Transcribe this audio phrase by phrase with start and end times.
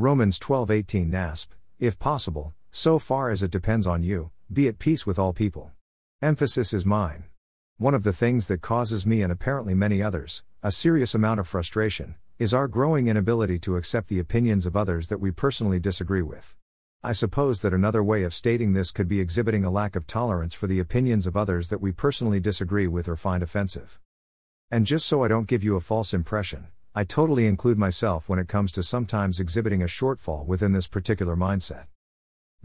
[0.00, 1.48] Romans 12:18 NASB,
[1.78, 5.72] if possible, so far as it depends on you, be at peace with all people.
[6.22, 7.24] Emphasis is mine.
[7.76, 11.46] One of the things that causes me and apparently many others a serious amount of
[11.46, 16.22] frustration is our growing inability to accept the opinions of others that we personally disagree
[16.22, 16.56] with.
[17.04, 20.54] I suppose that another way of stating this could be exhibiting a lack of tolerance
[20.54, 24.00] for the opinions of others that we personally disagree with or find offensive.
[24.70, 28.40] And just so I don't give you a false impression, I totally include myself when
[28.40, 31.86] it comes to sometimes exhibiting a shortfall within this particular mindset.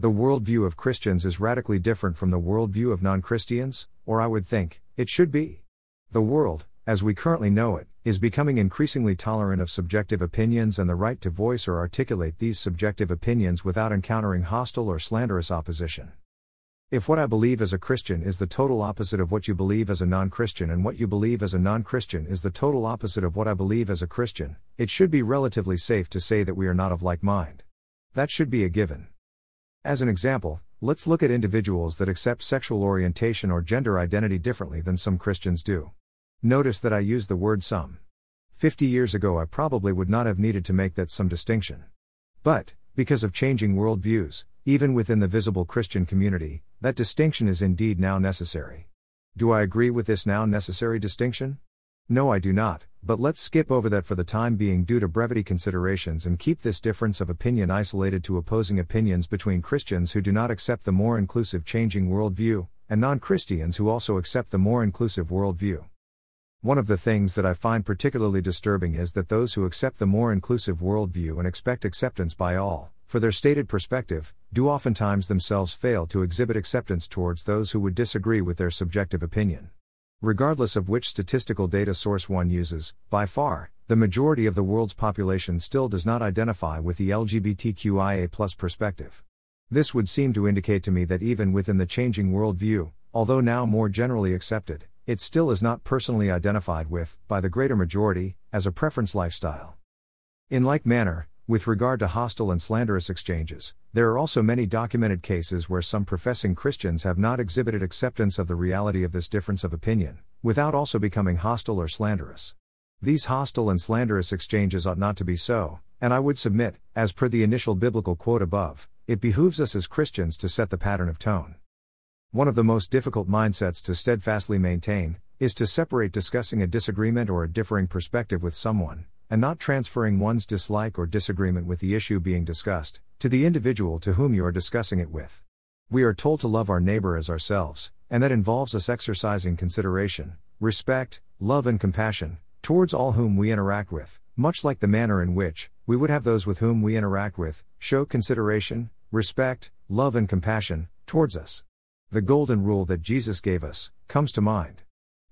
[0.00, 4.26] The worldview of Christians is radically different from the worldview of non Christians, or I
[4.26, 5.62] would think, it should be.
[6.10, 10.90] The world, as we currently know it, is becoming increasingly tolerant of subjective opinions and
[10.90, 16.10] the right to voice or articulate these subjective opinions without encountering hostile or slanderous opposition.
[16.88, 19.90] If what I believe as a Christian is the total opposite of what you believe
[19.90, 22.86] as a non Christian, and what you believe as a non Christian is the total
[22.86, 26.44] opposite of what I believe as a Christian, it should be relatively safe to say
[26.44, 27.64] that we are not of like mind.
[28.14, 29.08] That should be a given.
[29.84, 34.80] As an example, let's look at individuals that accept sexual orientation or gender identity differently
[34.80, 35.90] than some Christians do.
[36.40, 37.98] Notice that I use the word some.
[38.52, 41.86] 50 years ago, I probably would not have needed to make that some distinction.
[42.44, 48.00] But, because of changing worldviews, even within the visible Christian community, that distinction is indeed
[48.00, 48.88] now necessary.
[49.36, 51.58] Do I agree with this now necessary distinction?
[52.08, 55.06] No, I do not, but let's skip over that for the time being due to
[55.06, 60.20] brevity considerations and keep this difference of opinion isolated to opposing opinions between Christians who
[60.20, 64.58] do not accept the more inclusive changing worldview, and non Christians who also accept the
[64.58, 65.84] more inclusive worldview.
[66.62, 70.06] One of the things that I find particularly disturbing is that those who accept the
[70.06, 75.72] more inclusive worldview and expect acceptance by all, for their stated perspective, do oftentimes themselves
[75.72, 79.70] fail to exhibit acceptance towards those who would disagree with their subjective opinion.
[80.20, 84.94] Regardless of which statistical data source one uses, by far, the majority of the world's
[84.94, 89.22] population still does not identify with the LGBTQIA perspective.
[89.70, 93.64] This would seem to indicate to me that even within the changing worldview, although now
[93.64, 98.66] more generally accepted, it still is not personally identified with, by the greater majority, as
[98.66, 99.76] a preference lifestyle.
[100.50, 105.22] In like manner, with regard to hostile and slanderous exchanges, there are also many documented
[105.22, 109.62] cases where some professing Christians have not exhibited acceptance of the reality of this difference
[109.62, 112.56] of opinion, without also becoming hostile or slanderous.
[113.00, 117.12] These hostile and slanderous exchanges ought not to be so, and I would submit, as
[117.12, 121.08] per the initial biblical quote above, it behooves us as Christians to set the pattern
[121.08, 121.54] of tone.
[122.32, 127.30] One of the most difficult mindsets to steadfastly maintain is to separate discussing a disagreement
[127.30, 131.94] or a differing perspective with someone, and not transferring one's dislike or disagreement with the
[131.94, 135.42] issue being discussed to the individual to whom you are discussing it with.
[135.90, 140.36] We are told to love our neighbor as ourselves, and that involves us exercising consideration,
[140.60, 145.34] respect, love, and compassion towards all whom we interact with, much like the manner in
[145.34, 150.28] which we would have those with whom we interact with show consideration, respect, love, and
[150.28, 151.62] compassion towards us.
[152.10, 154.85] The golden rule that Jesus gave us comes to mind.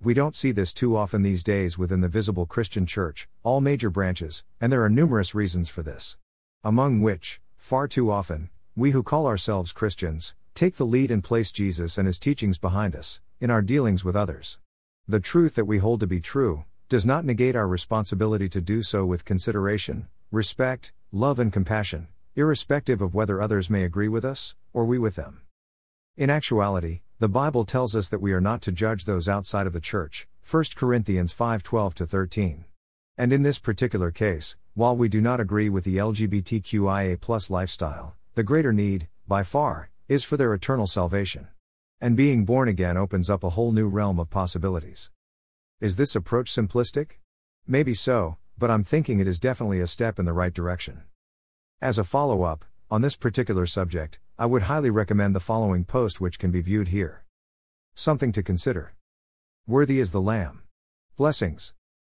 [0.04, 3.88] We don't see this too often these days within the visible Christian church, all major
[3.88, 6.18] branches, and there are numerous reasons for this.
[6.62, 11.50] Among which, far too often, we who call ourselves Christians, take the lead and place
[11.50, 14.58] Jesus and his teachings behind us, in our dealings with others.
[15.08, 18.82] The truth that we hold to be true, does not negate our responsibility to do
[18.82, 24.54] so with consideration, respect, love, and compassion, irrespective of whether others may agree with us,
[24.74, 25.40] or we with them.
[26.18, 29.72] In actuality, the Bible tells us that we are not to judge those outside of
[29.72, 32.64] the church, 1 Corinthians 5:12 13.
[33.16, 38.42] And in this particular case, while we do not agree with the LGBTQIA+ lifestyle, the
[38.42, 41.46] greater need, by far, is for their eternal salvation.
[42.00, 45.12] And being born again opens up a whole new realm of possibilities.
[45.80, 47.18] Is this approach simplistic?
[47.64, 51.04] Maybe so, but I'm thinking it is definitely a step in the right direction.
[51.80, 56.20] As a follow up, on this particular subject, I would highly recommend the following post,
[56.20, 57.24] which can be viewed here.
[57.94, 58.94] Something to consider.
[59.64, 60.64] Worthy is the Lamb.
[61.16, 61.72] Blessings.